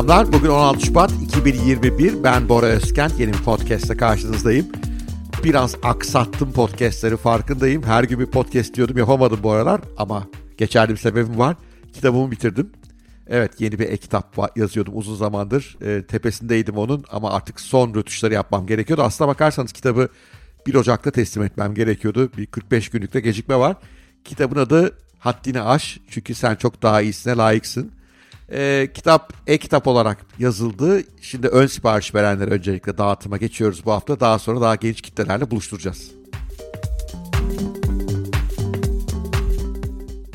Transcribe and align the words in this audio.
Selamlar. 0.00 0.32
Bugün 0.32 0.48
16 0.48 0.80
Şubat 0.86 1.12
2021. 1.22 2.24
Ben 2.24 2.48
Bora 2.48 2.66
Özkent. 2.66 3.20
Yeni 3.20 3.32
bir 3.32 3.38
podcast'te 3.38 3.96
karşınızdayım. 3.96 4.66
Biraz 5.44 5.76
aksattım 5.82 6.52
podcast'leri 6.52 7.16
farkındayım. 7.16 7.82
Her 7.82 8.04
gün 8.04 8.20
bir 8.20 8.26
podcast 8.26 8.74
diyordum 8.74 8.98
yapamadım 8.98 9.40
bu 9.42 9.50
aralar. 9.50 9.80
Ama 9.96 10.26
geçerli 10.58 10.90
bir 10.90 10.96
sebebim 10.96 11.38
var. 11.38 11.56
Kitabımı 11.92 12.30
bitirdim. 12.30 12.70
Evet 13.26 13.60
yeni 13.60 13.78
bir 13.78 13.88
e-kitap 13.88 14.56
yazıyordum 14.56 14.96
uzun 14.96 15.16
zamandır. 15.16 15.78
E, 15.82 16.06
tepesindeydim 16.06 16.76
onun 16.76 17.04
ama 17.10 17.32
artık 17.32 17.60
son 17.60 17.94
rötuşları 17.94 18.34
yapmam 18.34 18.66
gerekiyordu. 18.66 19.02
Aslına 19.02 19.28
bakarsanız 19.28 19.72
kitabı 19.72 20.08
1 20.66 20.74
Ocak'ta 20.74 21.10
teslim 21.10 21.42
etmem 21.42 21.74
gerekiyordu. 21.74 22.30
Bir 22.36 22.46
45 22.46 22.88
günlükte 22.88 23.20
gecikme 23.20 23.56
var. 23.56 23.76
Kitabın 24.24 24.56
adı 24.56 24.96
Haddini 25.18 25.62
Aş. 25.62 25.98
Çünkü 26.08 26.34
sen 26.34 26.54
çok 26.54 26.82
daha 26.82 27.00
iyisine 27.00 27.36
layıksın. 27.36 27.99
E, 28.52 28.88
kitap 28.94 29.32
e-kitap 29.46 29.86
olarak 29.86 30.26
yazıldı. 30.38 31.02
Şimdi 31.20 31.48
ön 31.48 31.66
sipariş 31.66 32.14
verenlere 32.14 32.50
öncelikle 32.50 32.98
dağıtıma 32.98 33.36
geçiyoruz 33.36 33.84
bu 33.84 33.92
hafta. 33.92 34.20
Daha 34.20 34.38
sonra 34.38 34.60
daha 34.60 34.74
genç 34.74 35.00
kitlelerle 35.00 35.50
buluşturacağız. 35.50 36.10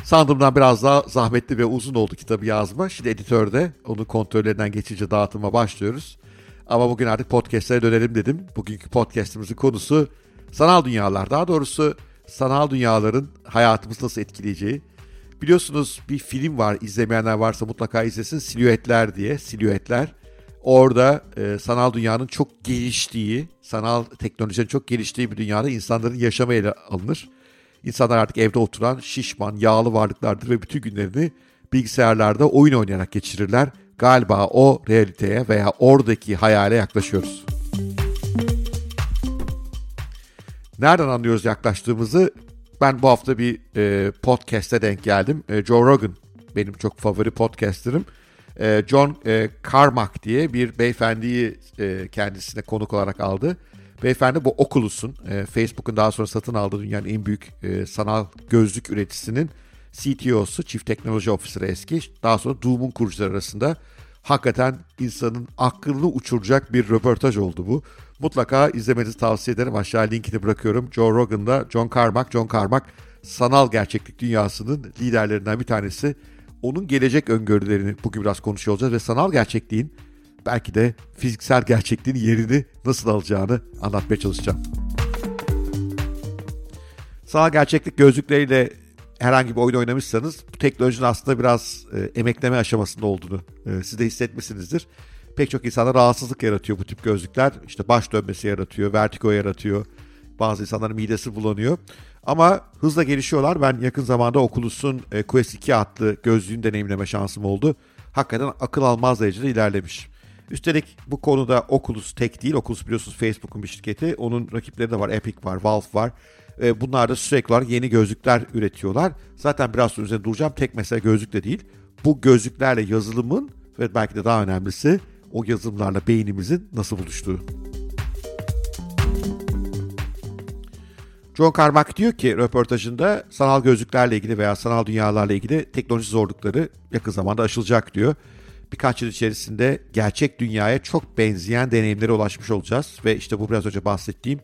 Sandığımdan 0.04 0.56
biraz 0.56 0.84
daha 0.84 1.02
zahmetli 1.02 1.58
ve 1.58 1.66
uzun 1.66 1.94
oldu 1.94 2.16
kitabı 2.16 2.46
yazma. 2.46 2.90
Şimdi 2.90 3.10
editörde 3.10 3.72
onun 3.86 4.04
kontrollerinden 4.04 4.72
geçince 4.72 5.12
dağıtıma 5.12 5.54
başlıyoruz. 5.54 6.18
Ama 6.68 6.90
bugün 6.90 7.08
artık 7.08 7.30
podcastlere 7.30 7.82
dönelim 7.82 8.16
dedim. 8.16 8.48
Bugünkü 8.56 8.90
podcastimizin 8.90 9.56
konusu 9.56 10.08
sanal 10.52 10.86
dünyalar. 10.86 11.30
Daha 11.30 11.48
doğrusu 11.48 11.96
sanal 12.28 12.70
dünyaların 12.70 13.28
hayatımızı 13.44 14.06
nasıl 14.06 14.22
etkileyeceği. 14.22 14.82
Biliyorsunuz 15.46 16.02
bir 16.10 16.18
film 16.18 16.58
var 16.58 16.78
izlemeyenler 16.82 17.34
varsa 17.34 17.66
mutlaka 17.66 18.04
izlesin 18.04 18.40
Silüetler 18.40 19.16
diye 19.16 19.38
Silüetler. 19.38 20.14
Orada 20.64 21.24
e, 21.38 21.58
sanal 21.60 21.94
dünyanın 21.94 22.28
çok 22.28 22.64
geliştiği, 22.64 23.50
sanal 23.62 24.04
teknolojinin 24.04 24.68
çok 24.68 24.88
geliştiği 24.88 25.32
bir 25.32 25.38
dünyada 25.38 25.70
insanların 25.70 26.16
yaşamı 26.16 26.54
ele 26.54 26.72
alınır. 26.72 27.30
İnsanlar 27.84 28.18
artık 28.18 28.38
evde 28.38 28.60
oturan 28.60 29.00
şişman, 29.00 29.56
yağlı 29.56 29.94
varlıklardır 29.94 30.50
ve 30.50 30.62
bütün 30.62 30.82
günlerini 30.82 31.32
bilgisayarlarda 31.74 32.50
oyun 32.50 32.74
oynayarak 32.74 33.12
geçirirler. 33.12 33.70
Galiba 33.98 34.48
o 34.48 34.82
realiteye 34.90 35.46
veya 35.50 35.70
oradaki 35.80 36.36
hayale 36.36 36.76
yaklaşıyoruz. 36.76 37.46
Nereden 40.80 41.08
anlıyoruz 41.08 41.46
yaklaştığımızı? 41.46 42.32
Ben 42.82 43.02
bu 43.02 43.10
hafta 43.10 43.38
bir 43.38 43.60
e, 43.76 44.12
podcast'e 44.12 44.82
denk 44.82 45.04
geldim. 45.04 45.44
E, 45.50 45.66
Joe 45.66 45.86
Rogan 45.86 46.16
benim 46.56 46.74
çok 46.74 46.98
favori 46.98 47.32
podcaster'ım. 47.32 48.06
E, 48.60 48.84
John 48.88 49.18
e, 49.26 49.50
Carmack 49.72 50.24
diye 50.24 50.54
bir 50.54 50.80
beyefendiyi 50.80 51.58
e, 51.80 52.08
kendisine 52.12 52.62
konuk 52.62 52.94
olarak 52.94 53.20
aldı. 53.20 53.58
Beyefendi 54.04 54.46
bu 54.46 54.56
Oculus'un, 54.58 55.16
e, 55.30 55.46
Facebook'un 55.46 55.98
daha 55.98 56.12
sonra 56.12 56.28
satın 56.28 56.54
aldığı 56.54 56.80
dünyanın 56.80 57.10
en 57.10 57.26
büyük 57.26 57.64
e, 57.64 57.86
sanal 57.86 58.26
gözlük 58.50 58.90
üreticisinin 58.90 59.50
CTO'su, 59.92 60.64
Chief 60.64 60.86
Technology 60.86 61.30
Officer 61.30 61.62
eski. 61.62 62.00
Daha 62.24 62.38
sonra 62.38 62.62
Doom'un 62.62 62.92
kurucuları 62.92 63.32
arasında 63.32 63.78
hakikaten 64.26 64.76
insanın 65.00 65.48
aklını 65.58 66.08
uçuracak 66.08 66.74
bir 66.74 66.90
röportaj 66.90 67.38
oldu 67.38 67.68
bu. 67.68 67.84
Mutlaka 68.20 68.70
izlemenizi 68.70 69.18
tavsiye 69.18 69.56
ederim. 69.56 69.76
Aşağı 69.76 70.12
linkini 70.12 70.44
bırakıyorum. 70.44 70.90
Joe 70.92 71.12
Rogan'da 71.12 71.66
John 71.70 71.90
Carmack. 71.96 72.32
John 72.32 72.50
Carmack 72.54 72.86
sanal 73.22 73.72
gerçeklik 73.72 74.20
dünyasının 74.20 74.94
liderlerinden 75.02 75.60
bir 75.60 75.66
tanesi. 75.66 76.16
Onun 76.62 76.88
gelecek 76.88 77.30
öngörülerini 77.30 77.96
bugün 78.04 78.22
biraz 78.22 78.40
konuşuyor 78.40 78.74
olacağız 78.74 78.94
ve 78.94 79.00
sanal 79.00 79.32
gerçekliğin 79.32 79.94
belki 80.46 80.74
de 80.74 80.96
fiziksel 81.18 81.64
gerçekliğin 81.64 82.18
yerini 82.18 82.66
nasıl 82.86 83.10
alacağını 83.10 83.62
anlatmaya 83.82 84.20
çalışacağım. 84.20 84.64
Sanal 87.26 87.52
gerçeklik 87.52 87.98
gözlükleriyle 87.98 88.70
herhangi 89.20 89.56
bir 89.56 89.62
oyun 89.62 89.76
oynamışsanız 89.76 90.44
bu 90.54 90.58
teknolojinin 90.58 91.06
aslında 91.06 91.40
biraz 91.40 91.86
e, 91.94 92.20
emekleme 92.20 92.58
aşamasında 92.58 93.06
olduğunu 93.06 93.42
e, 93.66 93.84
siz 93.84 94.00
de 94.00 94.06
hissetmişsinizdir. 94.06 94.88
Pek 95.36 95.50
çok 95.50 95.66
insana 95.66 95.94
rahatsızlık 95.94 96.44
yaratıyor 96.44 96.80
bu 96.80 96.84
tip 96.84 97.04
gözlükler. 97.04 97.54
İşte 97.68 97.88
baş 97.88 98.12
dönmesi 98.12 98.48
yaratıyor, 98.48 98.94
vertigo 98.94 99.32
yaratıyor. 99.32 99.86
Bazı 100.40 100.64
insanların 100.64 100.96
midesi 100.96 101.36
bulanıyor. 101.36 101.78
Ama 102.24 102.62
hızla 102.80 103.04
gelişiyorlar. 103.04 103.62
Ben 103.62 103.78
yakın 103.82 104.04
zamanda 104.04 104.40
Oculus'un 104.40 105.02
e, 105.12 105.24
Quest 105.24 105.54
2 105.54 105.76
adlı 105.76 106.18
gözlüğünü 106.24 106.64
deneyimleme 106.64 107.06
şansım 107.06 107.46
oldu. 107.46 107.76
Hakikaten 108.12 108.52
akıl 108.60 108.82
almaz 108.82 109.20
derecede 109.20 109.50
ilerlemiş. 109.50 110.10
Üstelik 110.52 110.98
bu 111.08 111.22
konuda 111.22 111.66
Oculus 111.70 112.14
tek 112.14 112.44
değil. 112.44 112.54
Oculus 112.54 112.86
biliyorsunuz 112.86 113.18
Facebook'un 113.18 113.64
bir 113.64 113.68
şirketi. 113.68 114.16
Onun 114.18 114.50
rakipleri 114.54 114.92
de 114.92 115.00
var. 115.00 115.10
Epic 115.10 115.38
var, 115.44 115.64
Valve 115.64 115.86
var. 115.94 116.12
E, 116.62 116.82
bunlar 116.82 117.10
da 117.10 117.16
sürekli 117.16 117.54
olarak 117.54 117.70
yeni 117.70 117.90
gözlükler 117.90 118.42
üretiyorlar. 118.54 119.14
Zaten 119.36 119.74
biraz 119.74 119.92
sonra 119.92 120.06
üzerine 120.06 120.24
duracağım. 120.24 120.54
Tek 120.56 120.76
mesele 120.76 121.00
gözlük 121.00 121.34
de 121.34 121.44
değil. 121.44 121.64
Bu 122.06 122.22
gözlüklerle 122.22 122.82
yazılımın 122.82 123.50
ve 123.80 123.96
belki 123.96 124.16
de 124.16 124.26
daha 124.26 124.44
önemlisi 124.44 125.00
o 125.32 125.44
yazılımlarla 125.48 126.02
beynimizin 126.08 126.70
nasıl 126.74 126.98
buluştuğu. 126.98 127.40
John 131.38 131.54
Carmack 131.58 131.98
diyor 131.98 132.12
ki 132.12 132.38
röportajında 132.38 133.24
sanal 133.30 133.64
gözlüklerle 133.64 134.18
ilgili 134.18 134.38
veya 134.38 134.56
sanal 134.56 134.86
dünyalarla 134.86 135.34
ilgili 135.34 135.72
teknoloji 135.72 136.10
zorlukları 136.10 136.70
yakın 136.92 137.12
zamanda 137.12 137.44
aşılacak 137.44 137.94
diyor. 137.94 138.16
Birkaç 138.72 139.02
yıl 139.02 139.10
içerisinde 139.10 139.80
gerçek 139.94 140.40
dünyaya 140.40 140.84
çok 140.84 141.18
benzeyen 141.18 141.72
deneyimlere 141.72 142.12
ulaşmış 142.12 142.52
olacağız 142.52 143.00
ve 143.06 143.18
işte 143.18 143.40
bu 143.40 143.50
biraz 143.50 143.66
önce 143.66 143.86
bahsettiğim 143.86 144.40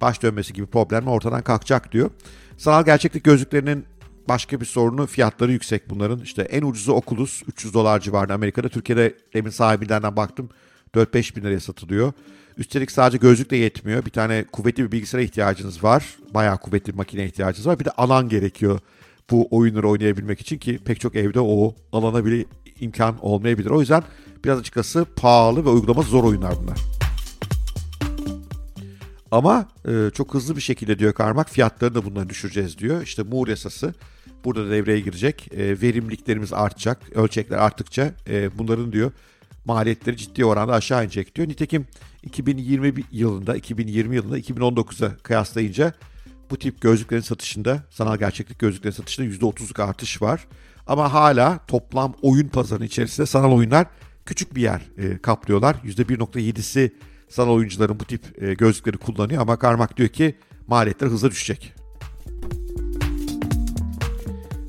baş 0.00 0.22
dönmesi 0.22 0.52
gibi 0.52 0.66
problemler 0.66 1.12
ortadan 1.12 1.42
kalkacak 1.42 1.92
diyor. 1.92 2.10
Sanal 2.56 2.84
gerçeklik 2.84 3.24
gözlüklerinin 3.24 3.84
başka 4.28 4.60
bir 4.60 4.66
sorunu 4.66 5.06
fiyatları 5.06 5.52
yüksek 5.52 5.90
bunların. 5.90 6.20
İşte 6.20 6.42
en 6.42 6.62
ucuzu 6.62 6.92
Oculus 6.92 7.42
300 7.46 7.74
dolar 7.74 8.00
civarında 8.00 8.34
Amerika'da. 8.34 8.68
Türkiye'de 8.68 9.14
demin 9.34 9.50
sahibinden 9.50 10.16
baktım 10.16 10.48
4-5 10.94 11.36
bin 11.36 11.42
liraya 11.42 11.60
satılıyor. 11.60 12.12
Üstelik 12.56 12.90
sadece 12.90 13.18
gözlük 13.18 13.50
de 13.50 13.56
yetmiyor. 13.56 14.04
Bir 14.04 14.10
tane 14.10 14.44
kuvvetli 14.52 14.84
bir 14.84 14.92
bilgisayara 14.92 15.24
ihtiyacınız 15.24 15.84
var. 15.84 16.16
Bayağı 16.34 16.58
kuvvetli 16.58 16.92
bir 16.92 16.96
makine 16.96 17.24
ihtiyacınız 17.24 17.66
var. 17.66 17.80
Bir 17.80 17.84
de 17.84 17.90
alan 17.90 18.28
gerekiyor 18.28 18.80
bu 19.30 19.48
oyunları 19.50 19.88
oynayabilmek 19.88 20.40
için 20.40 20.58
ki 20.58 20.78
pek 20.84 21.00
çok 21.00 21.16
evde 21.16 21.40
o 21.40 21.74
alana 21.92 22.24
bile 22.24 22.44
imkan 22.80 23.24
olmayabilir. 23.24 23.70
O 23.70 23.80
yüzden 23.80 24.02
biraz 24.44 24.58
açıkçası 24.58 25.06
pahalı 25.16 25.64
ve 25.64 25.68
uygulaması 25.68 26.08
zor 26.08 26.24
oyunlar 26.24 26.54
bunlar. 26.62 26.97
Ama 29.30 29.68
e, 29.88 30.10
çok 30.14 30.34
hızlı 30.34 30.56
bir 30.56 30.60
şekilde 30.60 30.98
diyor 30.98 31.12
Karmak 31.12 31.50
fiyatlarını 31.50 31.94
da 31.94 32.04
bundan 32.04 32.28
düşüreceğiz 32.28 32.78
diyor. 32.78 33.02
İşte 33.02 33.22
Moore 33.22 33.50
yasası 33.50 33.94
burada 34.44 34.66
da 34.66 34.70
devreye 34.70 35.00
girecek. 35.00 35.52
E, 35.52 35.80
verimliliklerimiz 35.80 36.52
artacak. 36.52 37.12
Ölçekler 37.14 37.58
arttıkça 37.58 38.12
e, 38.28 38.58
bunların 38.58 38.92
diyor 38.92 39.12
maliyetleri 39.68 40.16
ciddi 40.16 40.44
oranda 40.44 40.72
aşağı 40.72 41.04
inecek 41.04 41.34
diyor. 41.34 41.48
Nitekim 41.48 41.86
2020 42.22 42.94
yılında, 43.12 43.56
2020 43.56 44.16
yılında 44.16 44.38
2019'a 44.38 45.16
kıyaslayınca 45.16 45.92
bu 46.50 46.58
tip 46.58 46.80
gözlüklerin 46.80 47.22
satışında, 47.22 47.82
sanal 47.90 48.16
gerçeklik 48.16 48.58
gözlüklerin 48.58 48.94
satışında 48.94 49.26
%30'luk 49.26 49.82
artış 49.82 50.22
var. 50.22 50.46
Ama 50.86 51.12
hala 51.12 51.66
toplam 51.66 52.14
oyun 52.22 52.48
pazarının 52.48 52.86
içerisinde 52.86 53.26
sanal 53.26 53.52
oyunlar 53.52 53.86
küçük 54.26 54.54
bir 54.54 54.62
yer 54.62 54.82
e, 54.98 55.18
kaplıyorlar. 55.18 55.76
%1.7'si 55.84 56.92
sanal 57.28 57.52
oyuncuların 57.52 58.00
bu 58.00 58.04
tip 58.04 58.42
e, 58.42 58.54
gözlükleri 58.54 58.96
kullanıyor 58.96 59.42
ama 59.42 59.58
Karmak 59.58 59.96
diyor 59.96 60.08
ki 60.08 60.36
maliyetler 60.66 61.08
hızla 61.08 61.30
düşecek. 61.30 61.74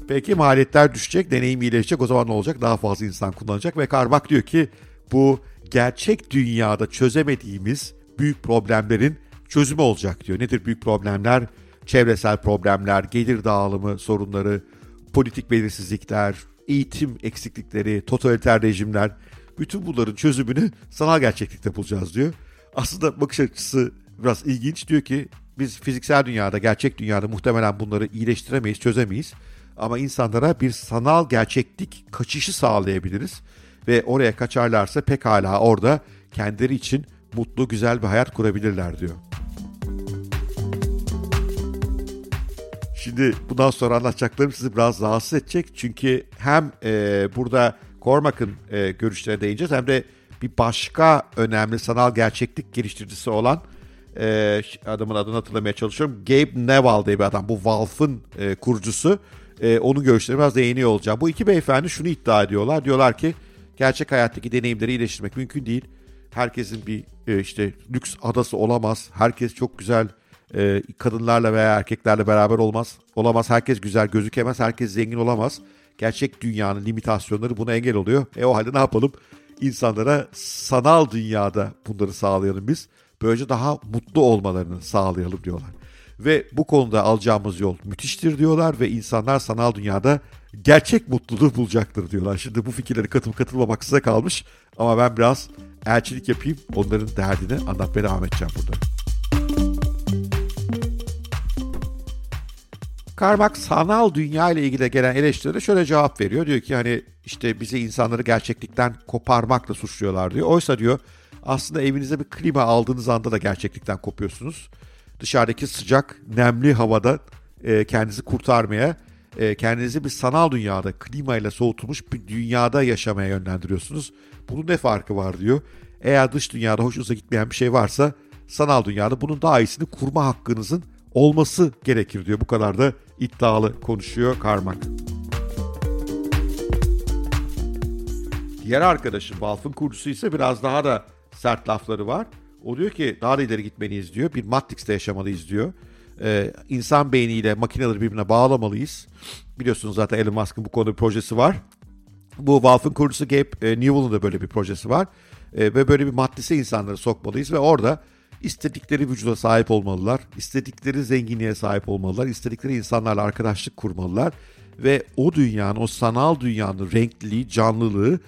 Peki 0.07 0.35
maliyetler 0.35 0.93
düşecek, 0.93 1.31
deneyim 1.31 1.61
iyileşecek. 1.61 2.01
O 2.01 2.07
zaman 2.07 2.27
ne 2.27 2.31
olacak? 2.31 2.61
Daha 2.61 2.77
fazla 2.77 3.05
insan 3.05 3.31
kullanacak 3.31 3.77
ve 3.77 3.87
Karmak 3.87 4.29
diyor 4.29 4.41
ki 4.41 4.69
bu 5.11 5.39
gerçek 5.71 6.31
dünyada 6.31 6.87
çözemediğimiz 6.87 7.93
büyük 8.19 8.43
problemlerin 8.43 9.17
çözümü 9.49 9.81
olacak 9.81 10.25
diyor. 10.25 10.39
Nedir 10.39 10.65
büyük 10.65 10.81
problemler? 10.81 11.43
Çevresel 11.85 12.37
problemler, 12.37 13.03
gelir 13.03 13.43
dağılımı 13.43 13.99
sorunları, 13.99 14.63
politik 15.13 15.51
belirsizlikler, 15.51 16.35
eğitim 16.67 17.17
eksiklikleri, 17.23 18.01
totaliter 18.05 18.61
rejimler. 18.61 19.11
Bütün 19.59 19.85
bunların 19.85 20.15
çözümünü 20.15 20.71
sanal 20.89 21.19
gerçeklikte 21.19 21.75
bulacağız 21.75 22.15
diyor. 22.15 22.33
Aslında 22.75 23.21
bakış 23.21 23.39
açısı 23.39 23.91
biraz 24.23 24.45
ilginç. 24.45 24.87
Diyor 24.87 25.01
ki 25.01 25.27
biz 25.59 25.79
fiziksel 25.79 26.25
dünyada, 26.25 26.57
gerçek 26.57 26.97
dünyada 26.97 27.27
muhtemelen 27.27 27.79
bunları 27.79 28.05
iyileştiremeyiz, 28.05 28.79
çözemeyiz. 28.79 29.33
Ama 29.77 29.97
insanlara 29.99 30.59
bir 30.59 30.71
sanal 30.71 31.29
gerçeklik 31.29 32.05
kaçışı 32.11 32.53
sağlayabiliriz. 32.53 33.41
Ve 33.87 34.03
oraya 34.03 34.35
kaçarlarsa 34.35 35.01
pekala 35.01 35.59
orada 35.59 35.99
kendileri 36.31 36.75
için 36.75 37.05
mutlu, 37.33 37.67
güzel 37.67 38.01
bir 38.01 38.07
hayat 38.07 38.33
kurabilirler 38.33 38.99
diyor. 38.99 39.15
Şimdi 42.95 43.33
bundan 43.49 43.69
sonra 43.71 43.95
anlatacaklarım 43.95 44.51
sizi 44.51 44.73
biraz 44.73 45.01
rahatsız 45.01 45.41
edecek. 45.41 45.65
Çünkü 45.75 46.23
hem 46.37 46.71
e, 46.83 47.27
burada 47.35 47.75
Cormac'ın 48.01 48.51
e, 48.71 48.91
görüşlerine 48.91 49.41
değineceğiz. 49.41 49.71
Hem 49.71 49.87
de 49.87 50.03
bir 50.41 50.51
başka 50.57 51.23
önemli 51.37 51.79
sanal 51.79 52.15
gerçeklik 52.15 52.73
geliştiricisi 52.73 53.29
olan 53.29 53.61
e, 54.19 54.61
adamın 54.85 55.15
adını 55.15 55.35
hatırlamaya 55.35 55.73
çalışıyorum. 55.73 56.23
Gabe 56.25 56.51
Neval 56.55 57.05
diye 57.05 57.19
bir 57.19 57.23
adam. 57.23 57.49
Bu 57.49 57.59
Valve'ın 57.63 58.21
e, 58.39 58.55
kurucusu. 58.55 59.19
E, 59.61 59.79
onun 59.79 60.03
görüşlerine 60.03 60.41
biraz 60.41 60.55
değiniyor 60.55 60.89
olacağım. 60.89 61.21
Bu 61.21 61.29
iki 61.29 61.47
beyefendi 61.47 61.89
şunu 61.89 62.07
iddia 62.07 62.43
ediyorlar. 62.43 62.85
Diyorlar 62.85 63.17
ki 63.17 63.35
gerçek 63.77 64.11
hayattaki 64.11 64.51
deneyimleri 64.51 64.91
iyileştirmek 64.91 65.37
mümkün 65.37 65.65
değil. 65.65 65.85
Herkesin 66.31 66.85
bir 66.87 67.03
e, 67.27 67.39
işte 67.39 67.73
lüks 67.93 68.15
adası 68.21 68.57
olamaz. 68.57 69.09
Herkes 69.13 69.53
çok 69.53 69.79
güzel 69.79 70.07
e, 70.55 70.83
kadınlarla 70.97 71.53
veya 71.53 71.77
erkeklerle 71.77 72.27
beraber 72.27 72.57
olmaz. 72.57 72.97
Olamaz. 73.15 73.49
Herkes 73.49 73.81
güzel 73.81 74.07
gözükemez. 74.07 74.59
Herkes 74.59 74.91
zengin 74.91 75.17
olamaz. 75.17 75.61
Gerçek 75.97 76.41
dünyanın 76.41 76.85
limitasyonları 76.85 77.57
buna 77.57 77.75
engel 77.75 77.95
oluyor. 77.95 78.25
E 78.37 78.45
o 78.45 78.55
halde 78.55 78.73
ne 78.73 78.79
yapalım? 78.79 79.11
İnsanlara 79.61 80.27
sanal 80.33 81.09
dünyada 81.11 81.71
bunları 81.87 82.13
sağlayalım 82.13 82.67
biz. 82.67 82.87
Böylece 83.21 83.49
daha 83.49 83.77
mutlu 83.93 84.21
olmalarını 84.21 84.81
sağlayalım 84.81 85.43
diyorlar. 85.43 85.69
Ve 86.19 86.47
bu 86.51 86.63
konuda 86.63 87.03
alacağımız 87.03 87.59
yol 87.59 87.75
müthiştir 87.83 88.37
diyorlar 88.37 88.79
ve 88.79 88.89
insanlar 88.89 89.39
sanal 89.39 89.73
dünyada 89.73 90.19
gerçek 90.61 91.07
mutluluğu 91.07 91.55
bulacaktır 91.55 92.11
diyorlar. 92.11 92.37
Şimdi 92.37 92.65
bu 92.65 92.71
fikirleri 92.71 93.07
katılıp 93.07 93.37
katılmamak 93.37 93.83
size 93.83 93.99
kalmış 93.99 94.45
ama 94.77 94.97
ben 94.97 95.17
biraz 95.17 95.49
elçilik 95.85 96.29
yapayım 96.29 96.57
onların 96.75 97.09
derdini 97.17 97.69
anlatmaya 97.69 98.03
devam 98.03 98.25
edeceğim 98.25 98.53
burada. 98.57 98.98
Karmak 103.19 103.57
sanal 103.57 104.13
dünya 104.13 104.51
ile 104.51 104.63
ilgili 104.63 104.91
gelen 104.91 105.15
eleştirilere 105.15 105.59
şöyle 105.59 105.85
cevap 105.85 106.21
veriyor. 106.21 106.45
Diyor 106.45 106.59
ki 106.59 106.75
hani 106.75 107.01
işte 107.25 107.59
bizi 107.59 107.79
insanları 107.79 108.21
gerçeklikten 108.21 108.95
koparmakla 109.07 109.73
suçluyorlar 109.73 110.33
diyor. 110.33 110.47
Oysa 110.47 110.79
diyor 110.79 110.99
aslında 111.43 111.81
evinize 111.81 112.19
bir 112.19 112.23
klima 112.23 112.61
aldığınız 112.61 113.09
anda 113.09 113.31
da 113.31 113.37
gerçeklikten 113.37 113.97
kopuyorsunuz. 113.97 114.69
Dışarıdaki 115.19 115.67
sıcak, 115.67 116.21
nemli 116.35 116.73
havada 116.73 117.19
e, 117.63 117.85
kendinizi 117.85 118.21
kurtarmaya, 118.21 118.97
e, 119.37 119.55
kendinizi 119.55 120.03
bir 120.03 120.09
sanal 120.09 120.51
dünyada, 120.51 120.91
klima 120.91 121.37
ile 121.37 121.51
soğutulmuş 121.51 122.13
bir 122.13 122.27
dünyada 122.27 122.83
yaşamaya 122.83 123.27
yönlendiriyorsunuz. 123.27 124.13
Bunun 124.49 124.67
ne 124.67 124.77
farkı 124.77 125.15
var 125.15 125.39
diyor. 125.39 125.61
Eğer 126.01 126.31
dış 126.31 126.53
dünyada 126.53 126.83
hoşunuza 126.83 127.13
gitmeyen 127.13 127.49
bir 127.49 127.55
şey 127.55 127.73
varsa 127.73 128.13
sanal 128.47 128.83
dünyada 128.85 129.21
bunun 129.21 129.41
daha 129.41 129.59
iyisini 129.59 129.85
kurma 129.85 130.25
hakkınızın 130.25 130.83
olması 131.13 131.71
gerekir 131.83 132.25
diyor. 132.25 132.39
Bu 132.39 132.45
kadar 132.47 132.77
da 132.77 132.93
iddialı 133.19 133.81
konuşuyor 133.81 134.39
Karmak. 134.39 134.77
Diğer 138.63 138.81
arkadaşım 138.81 139.41
Valve'ın 139.41 139.71
kurucusu 139.71 140.09
ise 140.09 140.33
biraz 140.33 140.63
daha 140.63 140.83
da 140.83 141.05
sert 141.31 141.69
lafları 141.69 142.07
var. 142.07 142.27
O 142.63 142.77
diyor 142.77 142.89
ki 142.89 143.17
daha 143.21 143.37
da 143.37 143.41
ileri 143.41 143.63
gitmeliyiz 143.63 144.13
diyor. 144.13 144.33
Bir 144.33 144.43
Matrix'te 144.43 144.93
yaşamalıyız 144.93 145.49
diyor. 145.49 145.73
Ee, 146.21 146.53
insan 146.69 147.11
beyniyle 147.11 147.53
makineleri 147.53 148.01
birbirine 148.01 148.29
bağlamalıyız. 148.29 149.07
Biliyorsunuz 149.59 149.95
zaten 149.95 150.17
Elon 150.17 150.33
Musk'ın 150.33 150.65
bu 150.65 150.69
konuda 150.69 150.91
bir 150.91 150.95
projesi 150.95 151.37
var. 151.37 151.55
Bu 152.37 152.63
Valve'ın 152.63 152.93
kurucusu 152.93 153.27
Gabe 153.27 153.49
e, 153.61 153.79
Newell'ın 153.79 154.11
da 154.11 154.21
böyle 154.21 154.41
bir 154.41 154.47
projesi 154.47 154.89
var. 154.89 155.07
E, 155.53 155.63
ve 155.65 155.87
böyle 155.87 156.05
bir 156.05 156.13
matrise 156.13 156.55
insanları 156.55 156.97
sokmalıyız 156.97 157.51
ve 157.51 157.59
orada 157.59 158.03
istedikleri 158.41 159.09
vücuda 159.09 159.35
sahip 159.35 159.71
olmalılar. 159.71 160.21
istedikleri 160.37 161.03
zenginliğe 161.03 161.55
sahip 161.55 161.89
olmalılar. 161.89 162.27
istedikleri 162.27 162.75
insanlarla 162.75 163.21
arkadaşlık 163.21 163.77
kurmalılar. 163.77 164.33
Ve 164.79 165.03
o 165.17 165.33
dünyanın, 165.33 165.79
o 165.79 165.87
sanal 165.87 166.39
dünyanın 166.39 166.91
renkliliği, 166.91 167.49
canlılığı 167.49 168.19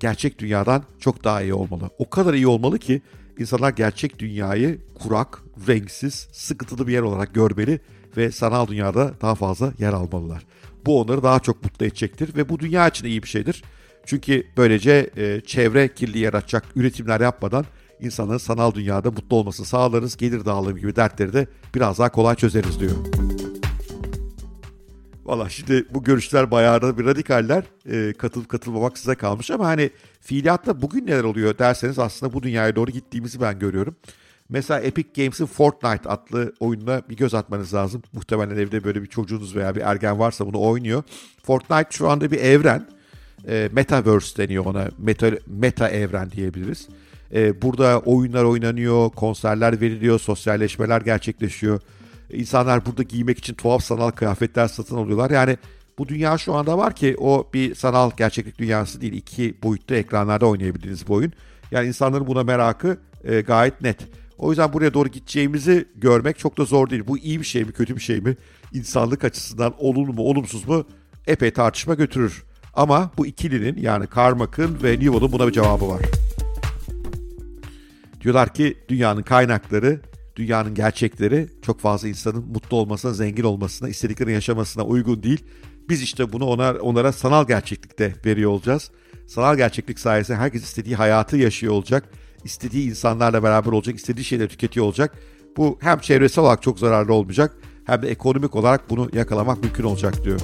gerçek 0.00 0.38
dünyadan 0.38 0.84
çok 0.98 1.24
daha 1.24 1.42
iyi 1.42 1.54
olmalı. 1.54 1.90
O 1.98 2.10
kadar 2.10 2.34
iyi 2.34 2.46
olmalı 2.46 2.78
ki 2.78 3.02
insanlar 3.38 3.70
gerçek 3.70 4.18
dünyayı 4.18 4.78
kurak, 4.94 5.42
renksiz, 5.68 6.28
sıkıntılı 6.32 6.86
bir 6.86 6.92
yer 6.92 7.02
olarak 7.02 7.34
görmeli 7.34 7.80
ve 8.16 8.30
sanal 8.30 8.66
dünyada 8.66 9.14
daha 9.22 9.34
fazla 9.34 9.72
yer 9.78 9.92
almalılar. 9.92 10.46
Bu 10.86 11.00
onları 11.00 11.22
daha 11.22 11.40
çok 11.40 11.64
mutlu 11.64 11.86
edecektir 11.86 12.36
ve 12.36 12.48
bu 12.48 12.58
dünya 12.58 12.88
için 12.88 13.06
iyi 13.06 13.22
bir 13.22 13.28
şeydir. 13.28 13.62
Çünkü 14.06 14.46
böylece 14.56 15.10
e, 15.16 15.40
çevre 15.46 15.94
kirliliği 15.94 16.24
yaratacak 16.24 16.64
üretimler 16.76 17.20
yapmadan 17.20 17.64
insanların 18.02 18.38
sanal 18.38 18.74
dünyada 18.74 19.10
mutlu 19.10 19.36
olmasını 19.36 19.66
sağlarız. 19.66 20.16
Gelir 20.16 20.44
dağılımı 20.44 20.78
gibi 20.78 20.96
dertleri 20.96 21.32
de 21.32 21.46
biraz 21.74 21.98
daha 21.98 22.08
kolay 22.08 22.36
çözeriz 22.36 22.80
diyor. 22.80 22.96
Valla 25.24 25.48
şimdi 25.48 25.86
bu 25.94 26.04
görüşler 26.04 26.50
bayağı 26.50 26.98
bir 26.98 27.04
radikaller. 27.04 27.64
E, 27.90 28.12
katılıp 28.12 28.48
katılmamak 28.48 28.98
size 28.98 29.14
kalmış 29.14 29.50
ama 29.50 29.66
hani 29.66 29.90
fiiliyatta 30.20 30.82
bugün 30.82 31.06
neler 31.06 31.24
oluyor 31.24 31.58
derseniz 31.58 31.98
aslında 31.98 32.32
bu 32.32 32.42
dünyaya 32.42 32.76
doğru 32.76 32.90
gittiğimizi 32.90 33.40
ben 33.40 33.58
görüyorum. 33.58 33.96
Mesela 34.48 34.80
Epic 34.80 35.22
Games'in 35.22 35.46
Fortnite 35.46 36.08
adlı 36.08 36.54
oyununa 36.60 37.02
bir 37.08 37.16
göz 37.16 37.34
atmanız 37.34 37.74
lazım. 37.74 38.02
Muhtemelen 38.12 38.56
evde 38.56 38.84
böyle 38.84 39.02
bir 39.02 39.06
çocuğunuz 39.06 39.56
veya 39.56 39.74
bir 39.74 39.80
ergen 39.80 40.18
varsa 40.18 40.46
bunu 40.46 40.60
oynuyor. 40.60 41.02
Fortnite 41.42 41.88
şu 41.90 42.08
anda 42.08 42.30
bir 42.30 42.38
evren. 42.38 42.88
E, 43.48 43.68
Metaverse 43.72 44.42
deniyor 44.42 44.66
ona. 44.66 44.88
Meta, 44.98 45.30
meta 45.46 45.88
evren 45.88 46.30
diyebiliriz. 46.30 46.88
E, 47.34 47.62
burada 47.62 47.98
oyunlar 48.00 48.44
oynanıyor, 48.44 49.10
konserler 49.10 49.80
veriliyor, 49.80 50.18
sosyalleşmeler 50.18 51.00
gerçekleşiyor. 51.00 51.80
İnsanlar 52.32 52.86
burada 52.86 53.02
giymek 53.02 53.38
için 53.38 53.54
tuhaf 53.54 53.82
sanal 53.82 54.10
kıyafetler 54.10 54.68
satın 54.68 54.96
alıyorlar. 54.96 55.30
Yani 55.30 55.56
bu 55.98 56.08
dünya 56.08 56.38
şu 56.38 56.54
anda 56.54 56.78
var 56.78 56.94
ki 56.94 57.16
o 57.18 57.48
bir 57.54 57.74
sanal 57.74 58.10
gerçeklik 58.16 58.58
dünyası 58.58 59.00
değil. 59.00 59.12
iki 59.12 59.54
boyutlu 59.62 59.94
ekranlarda 59.94 60.46
oynayabildiğiniz 60.46 61.08
bu 61.08 61.14
oyun. 61.14 61.32
Yani 61.70 61.88
insanların 61.88 62.26
buna 62.26 62.44
merakı 62.44 62.98
e, 63.24 63.40
gayet 63.40 63.82
net. 63.82 63.98
O 64.38 64.50
yüzden 64.50 64.72
buraya 64.72 64.94
doğru 64.94 65.08
gideceğimizi 65.08 65.84
görmek 65.96 66.38
çok 66.38 66.58
da 66.58 66.64
zor 66.64 66.90
değil. 66.90 67.02
Bu 67.06 67.18
iyi 67.18 67.40
bir 67.40 67.44
şey 67.44 67.64
mi, 67.64 67.72
kötü 67.72 67.96
bir 67.96 68.00
şey 68.00 68.20
mi? 68.20 68.36
İnsanlık 68.72 69.24
açısından 69.24 69.74
olumlu 69.78 70.12
mu, 70.12 70.22
olumsuz 70.22 70.68
mu? 70.68 70.84
Epey 71.26 71.50
tartışma 71.50 71.94
götürür. 71.94 72.44
Ama 72.74 73.10
bu 73.18 73.26
ikilinin 73.26 73.76
yani 73.82 74.06
Carmack'ın 74.16 74.78
ve 74.82 74.92
Newell'ın 74.92 75.32
buna 75.32 75.46
bir 75.48 75.52
cevabı 75.52 75.88
var. 75.88 76.19
Diyorlar 78.20 78.54
ki 78.54 78.78
dünyanın 78.88 79.22
kaynakları, 79.22 80.00
dünyanın 80.36 80.74
gerçekleri 80.74 81.48
çok 81.62 81.80
fazla 81.80 82.08
insanın 82.08 82.44
mutlu 82.44 82.76
olmasına, 82.76 83.12
zengin 83.12 83.44
olmasına, 83.44 83.88
istediklerini 83.88 84.32
yaşamasına 84.32 84.84
uygun 84.84 85.22
değil. 85.22 85.44
Biz 85.88 86.02
işte 86.02 86.32
bunu 86.32 86.44
ona, 86.44 86.72
onlara 86.72 87.12
sanal 87.12 87.46
gerçeklikte 87.46 88.14
veriyor 88.24 88.50
olacağız. 88.50 88.90
Sanal 89.26 89.56
gerçeklik 89.56 90.00
sayesinde 90.00 90.36
herkes 90.36 90.62
istediği 90.62 90.96
hayatı 90.96 91.36
yaşıyor 91.36 91.72
olacak. 91.72 92.04
istediği 92.44 92.90
insanlarla 92.90 93.42
beraber 93.42 93.72
olacak, 93.72 93.96
istediği 93.96 94.24
şeyleri 94.24 94.48
tüketiyor 94.48 94.86
olacak. 94.86 95.18
Bu 95.56 95.78
hem 95.80 95.98
çevresel 95.98 96.44
olarak 96.44 96.62
çok 96.62 96.78
zararlı 96.78 97.12
olmayacak 97.12 97.56
hem 97.86 98.02
de 98.02 98.08
ekonomik 98.08 98.56
olarak 98.56 98.90
bunu 98.90 99.10
yakalamak 99.12 99.62
mümkün 99.62 99.84
olacak 99.84 100.24
diyor. 100.24 100.40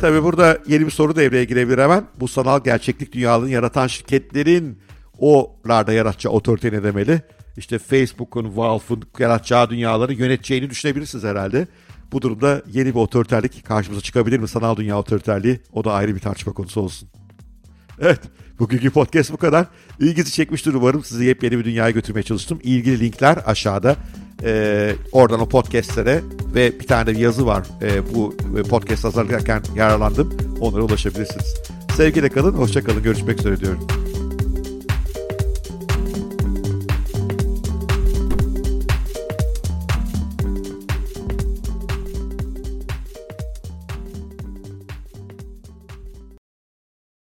Tabi 0.00 0.22
burada 0.22 0.58
yeni 0.66 0.86
bir 0.86 0.90
soru 0.90 1.16
devreye 1.16 1.44
girebilir 1.44 1.78
hemen. 1.78 2.04
Bu 2.20 2.28
sanal 2.28 2.60
gerçeklik 2.64 3.12
dünyalarını 3.12 3.50
yaratan 3.50 3.86
şirketlerin 3.86 4.78
O'larda 5.18 5.92
yaratacağı 5.92 6.32
otorite 6.32 6.72
ne 6.72 6.82
demeli? 6.82 7.22
İşte 7.56 7.78
Facebook'un, 7.78 8.56
Valve'ın 8.56 9.02
yaratacağı 9.18 9.70
dünyaları 9.70 10.12
yöneteceğini 10.12 10.70
düşünebilirsiniz 10.70 11.24
herhalde. 11.24 11.66
Bu 12.12 12.22
durumda 12.22 12.62
yeni 12.72 12.88
bir 12.88 13.00
otoriterlik 13.00 13.64
karşımıza 13.64 14.02
çıkabilir 14.02 14.38
mi? 14.38 14.48
Sanal 14.48 14.76
dünya 14.76 14.98
otoriterliği. 14.98 15.60
O 15.72 15.84
da 15.84 15.92
ayrı 15.92 16.14
bir 16.14 16.20
tartışma 16.20 16.52
konusu 16.52 16.80
olsun. 16.80 17.08
Evet, 18.00 18.20
bugünkü 18.58 18.90
podcast 18.90 19.32
bu 19.32 19.36
kadar. 19.36 19.66
İlginizi 20.00 20.32
çekmiştir 20.32 20.74
umarım. 20.74 21.04
Sizi 21.04 21.24
yepyeni 21.24 21.58
bir 21.58 21.64
dünyaya 21.64 21.90
götürmeye 21.90 22.22
çalıştım. 22.22 22.60
İlgili 22.62 23.00
linkler 23.00 23.38
aşağıda. 23.46 23.96
Ee, 24.44 24.94
oradan 25.12 25.40
o 25.40 25.48
podcastlere 25.48 26.20
ve 26.54 26.80
bir 26.80 26.86
tane 26.86 27.06
de 27.06 27.12
bir 27.12 27.18
yazı 27.18 27.46
var. 27.46 27.66
Ee, 27.82 28.14
bu 28.14 28.36
podcast 28.70 29.04
hazırlarken 29.04 29.62
yararlandım. 29.76 30.36
Onlara 30.60 30.82
ulaşabilirsiniz. 30.82 31.54
Sevgiyle 31.96 32.28
kalın, 32.28 32.52
hoşça 32.52 32.84
kalın. 32.84 33.02
Görüşmek 33.02 33.40
üzere 33.40 33.60
diyorum. 33.60 34.05